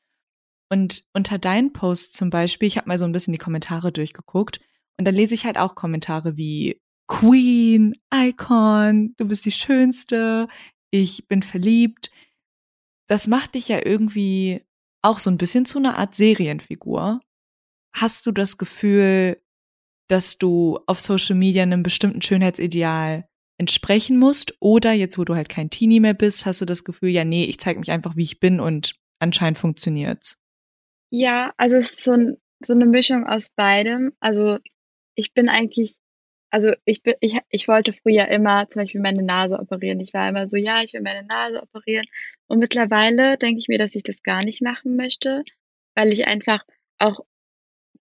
[0.70, 4.61] Und unter deinen Posts zum Beispiel, ich habe mal so ein bisschen die Kommentare durchgeguckt
[4.96, 10.46] und da lese ich halt auch Kommentare wie Queen, Icon, du bist die Schönste,
[10.92, 12.12] ich bin verliebt.
[13.09, 14.64] Das macht dich ja irgendwie
[15.03, 17.20] auch so ein bisschen zu einer Art Serienfigur.
[17.92, 19.42] Hast du das Gefühl,
[20.09, 24.55] dass du auf Social Media einem bestimmten Schönheitsideal entsprechen musst?
[24.61, 27.45] Oder jetzt, wo du halt kein Teenie mehr bist, hast du das Gefühl, ja, nee,
[27.45, 30.37] ich zeige mich einfach, wie ich bin und anscheinend funktioniert's?
[31.12, 34.12] Ja, also es ist so 'n so 'ne Mischung aus beidem.
[34.21, 34.59] Also,
[35.14, 35.95] ich bin eigentlich
[36.51, 40.01] also, ich bin ich ich wollte früher immer zum Beispiel meine Nase operieren.
[40.01, 42.07] Ich war immer so: „Ja, ich will meine Nase operieren.“
[42.49, 45.45] Und mittlerweile denke ich mir, dass ich das gar nicht machen möchte,
[45.97, 46.64] weil ich einfach
[46.99, 47.21] auch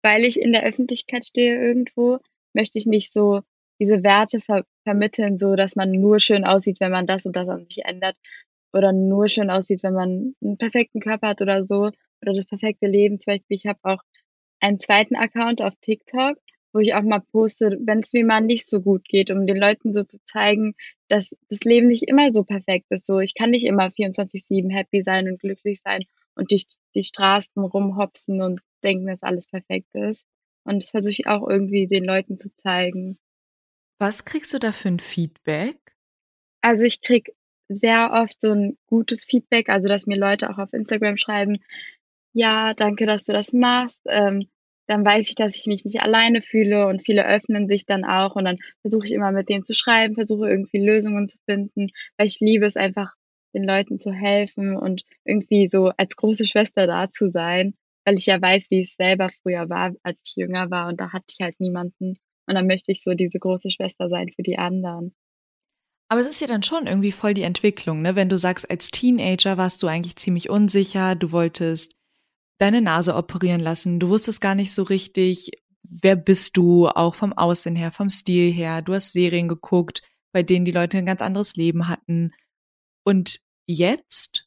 [0.02, 2.18] weil ich in der Öffentlichkeit stehe irgendwo,
[2.54, 3.42] möchte ich nicht so
[3.80, 7.48] diese Werte ver vermitteln, so dass man nur schön aussieht, wenn man das und das
[7.48, 8.16] an sich ändert
[8.72, 11.90] oder nur schön aussieht, wenn man einen perfekten Körper hat oder so
[12.22, 13.18] oder das perfekte Leben.
[13.18, 14.02] Zum Beispiel, ich habe auch
[14.60, 16.38] einen zweiten Account auf TikTok
[16.74, 19.56] wo ich auch mal poste, wenn es mir mal nicht so gut geht, um den
[19.56, 20.74] Leuten so zu zeigen,
[21.08, 23.06] dass das Leben nicht immer so perfekt ist.
[23.06, 27.62] So, ich kann nicht immer 24-7 happy sein und glücklich sein und durch die Straßen
[27.62, 30.26] rumhopsen und denken, dass alles perfekt ist.
[30.64, 33.18] Und das versuche ich auch irgendwie den Leuten zu zeigen.
[33.98, 35.78] Was kriegst du da für ein Feedback?
[36.60, 37.34] Also ich krieg
[37.68, 41.58] sehr oft so ein gutes Feedback, also dass mir Leute auch auf Instagram schreiben,
[42.32, 44.02] ja, danke, dass du das machst.
[44.06, 44.48] Ähm,
[44.86, 48.36] dann weiß ich, dass ich mich nicht alleine fühle und viele öffnen sich dann auch
[48.36, 52.26] und dann versuche ich immer mit denen zu schreiben, versuche irgendwie Lösungen zu finden, weil
[52.26, 53.14] ich liebe es einfach,
[53.54, 58.26] den Leuten zu helfen und irgendwie so als große Schwester da zu sein, weil ich
[58.26, 61.40] ja weiß, wie es selber früher war, als ich jünger war und da hatte ich
[61.40, 65.14] halt niemanden und dann möchte ich so diese große Schwester sein für die anderen.
[66.08, 68.14] Aber es ist ja dann schon irgendwie voll die Entwicklung, ne?
[68.14, 71.94] Wenn du sagst, als Teenager warst du eigentlich ziemlich unsicher, du wolltest
[72.58, 73.98] deine Nase operieren lassen.
[73.98, 75.50] Du wusstest gar nicht so richtig,
[75.82, 78.82] wer bist du, auch vom Aussehen her, vom Stil her.
[78.82, 80.02] Du hast Serien geguckt,
[80.32, 82.32] bei denen die Leute ein ganz anderes Leben hatten.
[83.04, 84.46] Und jetzt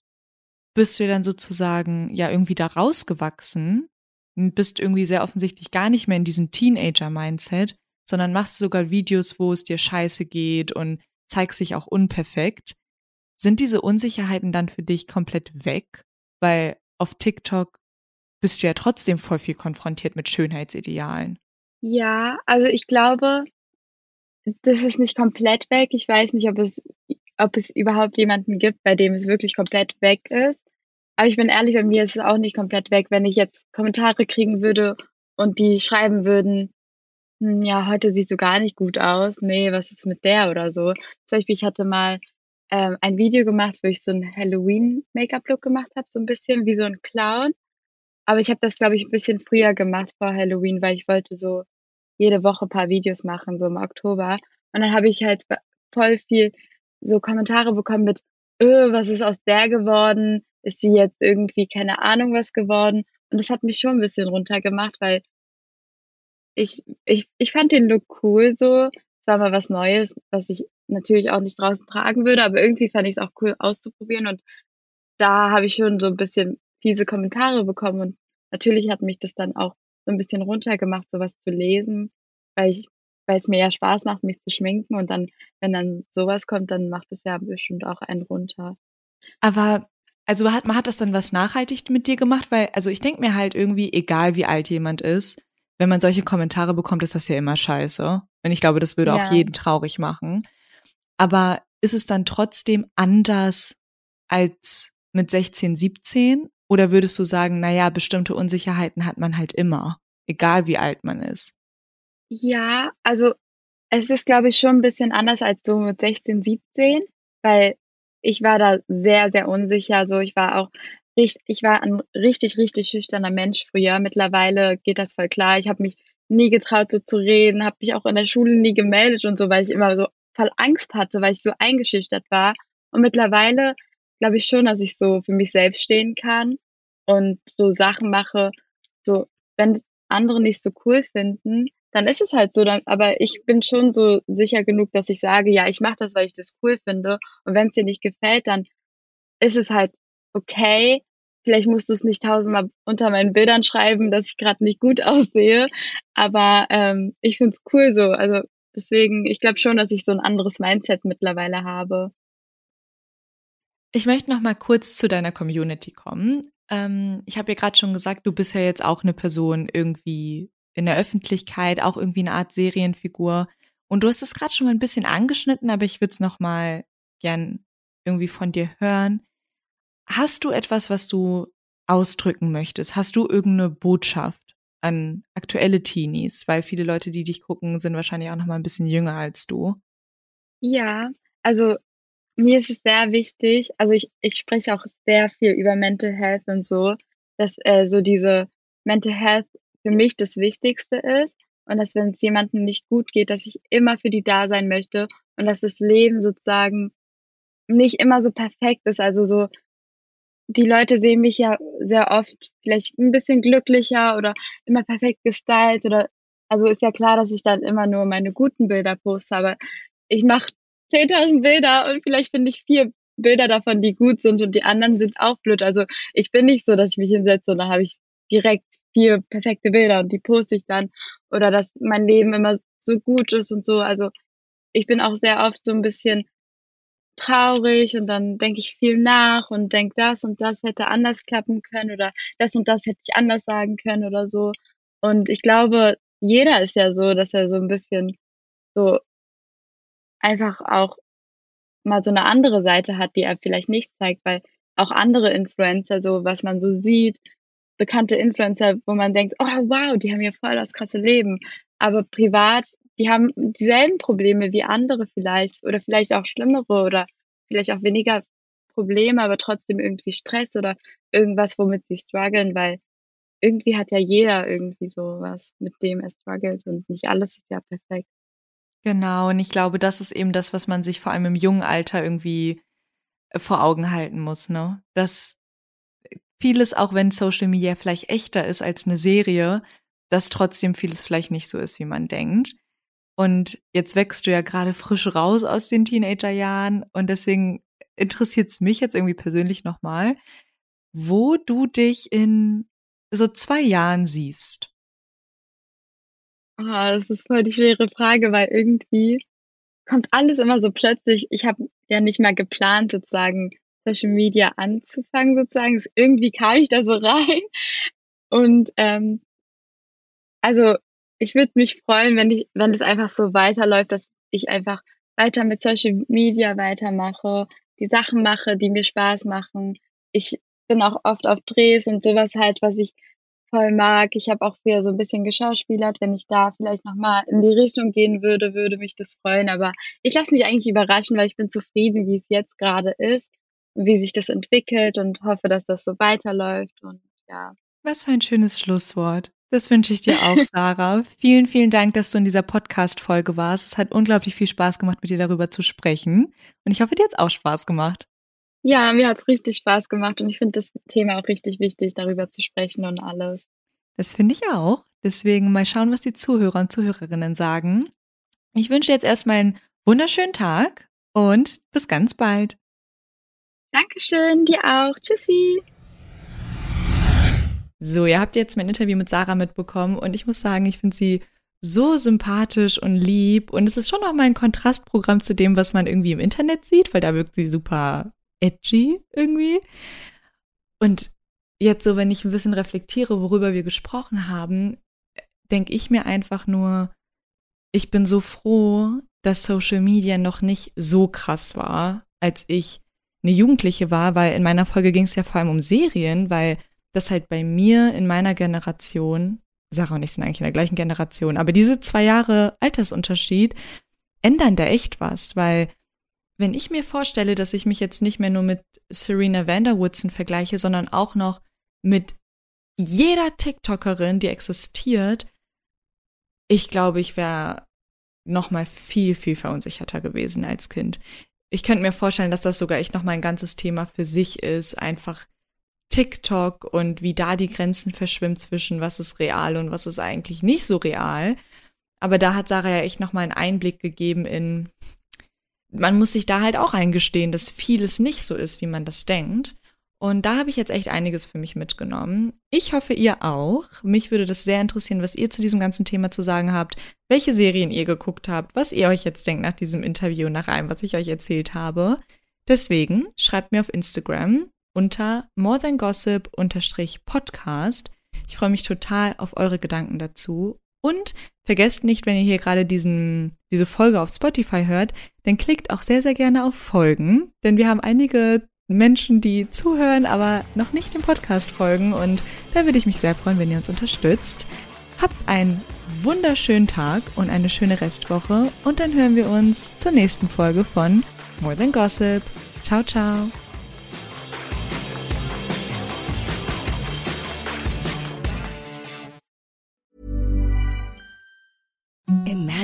[0.73, 3.89] bist du dann sozusagen ja irgendwie da rausgewachsen
[4.35, 7.75] und bist irgendwie sehr offensichtlich gar nicht mehr in diesem Teenager-Mindset,
[8.09, 12.75] sondern machst sogar Videos, wo es dir scheiße geht und zeigst dich auch unperfekt.
[13.35, 16.01] Sind diese Unsicherheiten dann für dich komplett weg?
[16.39, 17.79] Weil auf TikTok
[18.41, 21.37] bist du ja trotzdem voll viel konfrontiert mit Schönheitsidealen.
[21.81, 23.45] Ja, also ich glaube,
[24.61, 25.89] das ist nicht komplett weg.
[25.91, 26.81] Ich weiß nicht, ob es,
[27.37, 30.63] ob es überhaupt jemanden gibt, bei dem es wirklich komplett weg ist.
[31.15, 33.65] Aber ich bin ehrlich, bei mir ist es auch nicht komplett weg, wenn ich jetzt
[33.71, 34.95] Kommentare kriegen würde
[35.35, 36.71] und die schreiben würden,
[37.41, 39.41] hm, ja, heute siehst du gar nicht gut aus.
[39.41, 40.93] Nee, was ist mit der oder so.
[41.25, 42.19] Zum Beispiel, ich hatte mal
[42.71, 46.75] ähm, ein Video gemacht, wo ich so einen Halloween-Make-up-Look gemacht habe, so ein bisschen wie
[46.75, 47.53] so ein Clown.
[48.25, 51.35] Aber ich habe das, glaube ich, ein bisschen früher gemacht vor Halloween, weil ich wollte
[51.35, 51.63] so
[52.17, 54.39] jede Woche ein paar Videos machen, so im Oktober.
[54.73, 55.43] Und dann habe ich halt
[55.93, 56.51] voll viel
[57.01, 58.21] so Kommentare bekommen mit,
[58.61, 60.43] öh, was ist aus der geworden?
[60.63, 63.05] Ist sie jetzt irgendwie keine Ahnung was geworden?
[63.31, 65.21] Und das hat mich schon ein bisschen runtergemacht, weil
[66.57, 68.85] ich, ich, ich fand den Look cool so.
[68.85, 72.89] Es war mal was Neues, was ich natürlich auch nicht draußen tragen würde, aber irgendwie
[72.89, 74.41] fand ich es auch cool auszuprobieren und
[75.19, 78.15] da habe ich schon so ein bisschen fiese Kommentare bekommen und
[78.51, 82.11] natürlich hat mich das dann auch so ein bisschen runtergemacht, sowas zu lesen,
[82.55, 82.87] weil ich,
[83.27, 85.27] weil es mir ja Spaß macht, mich zu schminken und dann,
[85.59, 88.77] wenn dann sowas kommt, dann macht es ja bestimmt auch einen runter.
[89.41, 89.89] Aber
[90.25, 93.35] also hat, hat das dann was nachhaltig mit dir gemacht, weil, also ich denke mir
[93.35, 95.41] halt irgendwie, egal wie alt jemand ist,
[95.77, 98.21] wenn man solche Kommentare bekommt, ist das ja immer scheiße.
[98.43, 99.17] Und ich glaube, das würde ja.
[99.23, 100.43] auch jeden traurig machen.
[101.17, 103.75] Aber ist es dann trotzdem anders
[104.27, 106.49] als mit 16, 17?
[106.69, 111.21] Oder würdest du sagen, naja, bestimmte Unsicherheiten hat man halt immer, egal wie alt man
[111.21, 111.55] ist?
[112.29, 113.33] Ja, also
[113.89, 117.01] es ist, glaube ich, schon ein bisschen anders als so mit 16, 17,
[117.41, 117.75] weil
[118.21, 120.07] ich war da sehr, sehr unsicher.
[120.07, 120.69] So, ich war auch
[121.17, 123.99] ich war ein richtig, richtig schüchterner Mensch früher.
[123.99, 125.57] Mittlerweile geht das voll klar.
[125.57, 125.95] Ich habe mich
[126.29, 129.49] nie getraut, so zu reden, habe mich auch in der Schule nie gemeldet und so,
[129.49, 132.53] weil ich immer so voll Angst hatte, weil ich so eingeschüchtert war.
[132.91, 133.75] Und mittlerweile
[134.19, 136.57] glaube ich schon, dass ich so für mich selbst stehen kann
[137.05, 138.51] und so Sachen mache.
[139.01, 139.27] So,
[139.57, 142.63] wenn andere nicht so cool finden, dann ist es halt so.
[142.63, 146.13] Dann, aber ich bin schon so sicher genug, dass ich sage, ja, ich mache das,
[146.13, 147.17] weil ich das cool finde.
[147.45, 148.65] Und wenn es dir nicht gefällt, dann
[149.39, 149.91] ist es halt
[150.33, 151.01] okay.
[151.47, 155.01] Vielleicht musst du es nicht tausendmal unter meinen Bildern schreiben, dass ich gerade nicht gut
[155.05, 155.69] aussehe.
[156.13, 158.11] Aber ähm, ich find's cool so.
[158.11, 158.41] Also
[158.75, 162.11] deswegen, ich glaube schon, dass ich so ein anderes Mindset mittlerweile habe.
[163.93, 166.41] Ich möchte noch mal kurz zu deiner Community kommen.
[166.69, 170.51] Ähm, ich habe ja gerade schon gesagt, du bist ja jetzt auch eine Person irgendwie
[170.73, 173.47] in der Öffentlichkeit, auch irgendwie eine Art Serienfigur.
[173.87, 176.41] Und du hast es gerade schon mal ein bisschen angeschnitten, aber ich würde es noch
[176.41, 176.83] mal
[177.21, 177.63] gern
[178.03, 179.21] irgendwie von dir hören.
[180.07, 181.47] Hast du etwas, was du
[181.85, 182.95] ausdrücken möchtest?
[182.95, 184.41] Hast du irgendeine Botschaft
[184.81, 186.47] an aktuelle Teenies?
[186.47, 189.47] Weil viele Leute, die dich gucken, sind wahrscheinlich auch noch mal ein bisschen jünger als
[189.47, 189.75] du.
[190.61, 191.09] Ja,
[191.43, 191.75] also
[192.37, 196.43] mir ist es sehr wichtig, also ich, ich spreche auch sehr viel über Mental Health
[196.47, 196.95] und so,
[197.37, 198.49] dass äh, so diese
[198.83, 199.47] Mental Health
[199.81, 203.59] für mich das Wichtigste ist und dass wenn es jemandem nicht gut geht, dass ich
[203.69, 206.91] immer für die da sein möchte und dass das Leben sozusagen
[207.67, 208.99] nicht immer so perfekt ist.
[208.99, 209.47] Also so,
[210.47, 214.33] die Leute sehen mich ja sehr oft vielleicht ein bisschen glücklicher oder
[214.65, 216.09] immer perfekt gestylt oder
[216.49, 219.57] also ist ja klar, dass ich dann immer nur meine guten Bilder poste, aber
[220.07, 220.47] ich mache
[220.93, 224.97] 10.000 Bilder und vielleicht finde ich vier Bilder davon, die gut sind und die anderen
[224.97, 225.61] sind auch blöd.
[225.61, 225.83] Also
[226.13, 227.97] ich bin nicht so, dass ich mich hinsetze und dann habe ich
[228.31, 230.91] direkt vier perfekte Bilder und die poste ich dann
[231.29, 233.79] oder dass mein Leben immer so gut ist und so.
[233.79, 234.09] Also
[234.73, 236.25] ich bin auch sehr oft so ein bisschen
[237.17, 241.61] traurig und dann denke ich viel nach und denke, das und das hätte anders klappen
[241.61, 244.51] können oder das und das hätte ich anders sagen können oder so.
[245.01, 248.17] Und ich glaube, jeder ist ja so, dass er so ein bisschen
[248.75, 248.99] so
[250.19, 250.97] einfach auch
[251.83, 254.41] mal so eine andere Seite hat, die er vielleicht nicht zeigt, weil
[254.75, 257.17] auch andere Influencer, so was man so sieht,
[257.77, 261.39] bekannte Influencer, wo man denkt, oh wow, die haben ja voll das krasse Leben.
[261.79, 262.65] Aber privat,
[262.97, 267.07] die haben dieselben Probleme wie andere vielleicht oder vielleicht auch schlimmere oder
[267.47, 268.23] vielleicht auch weniger
[268.73, 270.75] Probleme, aber trotzdem irgendwie Stress oder
[271.11, 272.79] irgendwas, womit sie strugglen, weil
[273.41, 277.59] irgendwie hat ja jeder irgendwie sowas, mit dem er struggelt und nicht alles ist ja
[277.61, 278.09] perfekt.
[278.83, 281.61] Genau, und ich glaube, das ist eben das, was man sich vor allem im jungen
[281.61, 282.61] Alter irgendwie
[283.29, 284.81] äh, vor Augen halten muss, ne?
[284.93, 285.37] Dass
[286.41, 289.61] vieles, auch wenn Social Media vielleicht echter ist als eine Serie,
[290.09, 292.55] dass trotzdem vieles vielleicht nicht so ist, wie man denkt.
[293.17, 297.63] Und jetzt wächst du ja gerade frisch raus aus den Teenagerjahren und deswegen
[297.95, 300.15] interessiert es mich jetzt irgendwie persönlich nochmal,
[300.93, 302.69] wo du dich in
[303.09, 304.71] so zwei Jahren siehst.
[306.59, 309.25] Oh, das ist voll die schwere Frage, weil irgendwie
[309.87, 311.25] kommt alles immer so plötzlich.
[311.31, 313.49] Ich habe ja nicht mal geplant, sozusagen
[313.83, 315.81] Social Media anzufangen, sozusagen.
[315.95, 317.41] Irgendwie kam ich da so rein.
[318.29, 319.21] Und ähm,
[320.41, 320.75] also
[321.19, 324.81] ich würde mich freuen, wenn ich, wenn es einfach so weiterläuft, dass ich einfach
[325.15, 327.47] weiter mit Social Media weitermache,
[327.79, 329.77] die Sachen mache, die mir Spaß machen.
[330.11, 332.93] Ich bin auch oft auf Drehs und sowas halt, was ich
[333.49, 334.09] voll mag.
[334.13, 336.01] Ich habe auch früher so ein bisschen geschauspielert.
[336.01, 339.49] Wenn ich da vielleicht nochmal in die Richtung gehen würde, würde mich das freuen.
[339.49, 339.71] Aber
[340.03, 343.31] ich lasse mich eigentlich überraschen, weil ich bin zufrieden, wie es jetzt gerade ist,
[343.75, 346.83] wie sich das entwickelt und hoffe, dass das so weiterläuft.
[346.83, 347.53] Und ja.
[347.83, 349.31] Was für ein schönes Schlusswort.
[349.49, 351.03] Das wünsche ich dir auch, Sarah.
[351.19, 353.67] vielen, vielen Dank, dass du in dieser Podcast-Folge warst.
[353.67, 356.33] Es hat unglaublich viel Spaß gemacht, mit dir darüber zu sprechen.
[356.65, 358.07] Und ich hoffe, dir hat es auch Spaß gemacht.
[358.63, 361.93] Ja, mir hat es richtig Spaß gemacht und ich finde das Thema auch richtig wichtig,
[361.93, 363.47] darüber zu sprechen und alles.
[363.95, 364.83] Das finde ich auch.
[365.03, 367.89] Deswegen mal schauen, was die Zuhörer und Zuhörerinnen sagen.
[368.53, 372.57] Ich wünsche jetzt erstmal einen wunderschönen Tag und bis ganz bald.
[373.71, 374.95] Dankeschön, dir auch.
[374.99, 375.61] Tschüssi.
[377.79, 380.97] So, ihr habt jetzt mein Interview mit Sarah mitbekommen und ich muss sagen, ich finde
[380.97, 381.21] sie
[381.61, 385.73] so sympathisch und lieb und es ist schon noch mal ein Kontrastprogramm zu dem, was
[385.73, 389.59] man irgendwie im Internet sieht, weil da wirkt sie super edgy irgendwie.
[390.79, 391.11] Und
[391.59, 394.77] jetzt so, wenn ich ein bisschen reflektiere, worüber wir gesprochen haben,
[395.51, 396.91] denke ich mir einfach nur,
[397.71, 402.81] ich bin so froh, dass Social Media noch nicht so krass war, als ich
[403.23, 406.57] eine Jugendliche war, weil in meiner Folge ging es ja vor allem um Serien, weil
[406.93, 409.41] das halt bei mir in meiner Generation,
[409.73, 413.55] Sarah und ich sind eigentlich in der gleichen Generation, aber diese zwei Jahre Altersunterschied
[414.21, 415.69] ändern da echt was, weil
[416.37, 420.59] wenn ich mir vorstelle, dass ich mich jetzt nicht mehr nur mit Serena Vanderwoodson vergleiche,
[420.59, 421.41] sondern auch noch
[421.81, 422.15] mit
[422.79, 425.25] jeder TikTokerin, die existiert,
[426.47, 427.65] ich glaube, ich wäre
[428.25, 430.99] noch mal viel, viel verunsicherter gewesen als Kind.
[431.49, 434.43] Ich könnte mir vorstellen, dass das sogar echt noch mal ein ganzes Thema für sich
[434.43, 435.25] ist, einfach
[435.89, 440.43] TikTok und wie da die Grenzen verschwimmen zwischen was ist real und was ist eigentlich
[440.43, 441.35] nicht so real.
[441.99, 444.69] Aber da hat Sarah ja echt noch mal einen Einblick gegeben in
[445.71, 449.05] man muss sich da halt auch eingestehen, dass vieles nicht so ist, wie man das
[449.05, 449.59] denkt.
[449.99, 452.33] Und da habe ich jetzt echt einiges für mich mitgenommen.
[452.51, 453.65] Ich hoffe, ihr auch.
[453.81, 456.75] Mich würde das sehr interessieren, was ihr zu diesem ganzen Thema zu sagen habt,
[457.09, 460.69] welche Serien ihr geguckt habt, was ihr euch jetzt denkt nach diesem Interview, nach allem,
[460.69, 461.99] was ich euch erzählt habe.
[462.47, 466.29] Deswegen schreibt mir auf Instagram unter more than gossip
[467.05, 467.89] podcast.
[468.27, 472.63] Ich freue mich total auf eure Gedanken dazu und vergesst nicht, wenn ihr hier gerade
[472.63, 477.57] diesen, diese Folge auf Spotify hört, dann klickt auch sehr, sehr gerne auf Folgen, denn
[477.57, 482.21] wir haben einige Menschen, die zuhören, aber noch nicht dem Podcast folgen und
[482.53, 484.45] da würde ich mich sehr freuen, wenn ihr uns unterstützt.
[485.01, 485.59] Habt einen
[486.03, 491.03] wunderschönen Tag und eine schöne Restwoche und dann hören wir uns zur nächsten Folge von
[491.41, 492.21] More Than Gossip.
[492.61, 493.27] Ciao, ciao.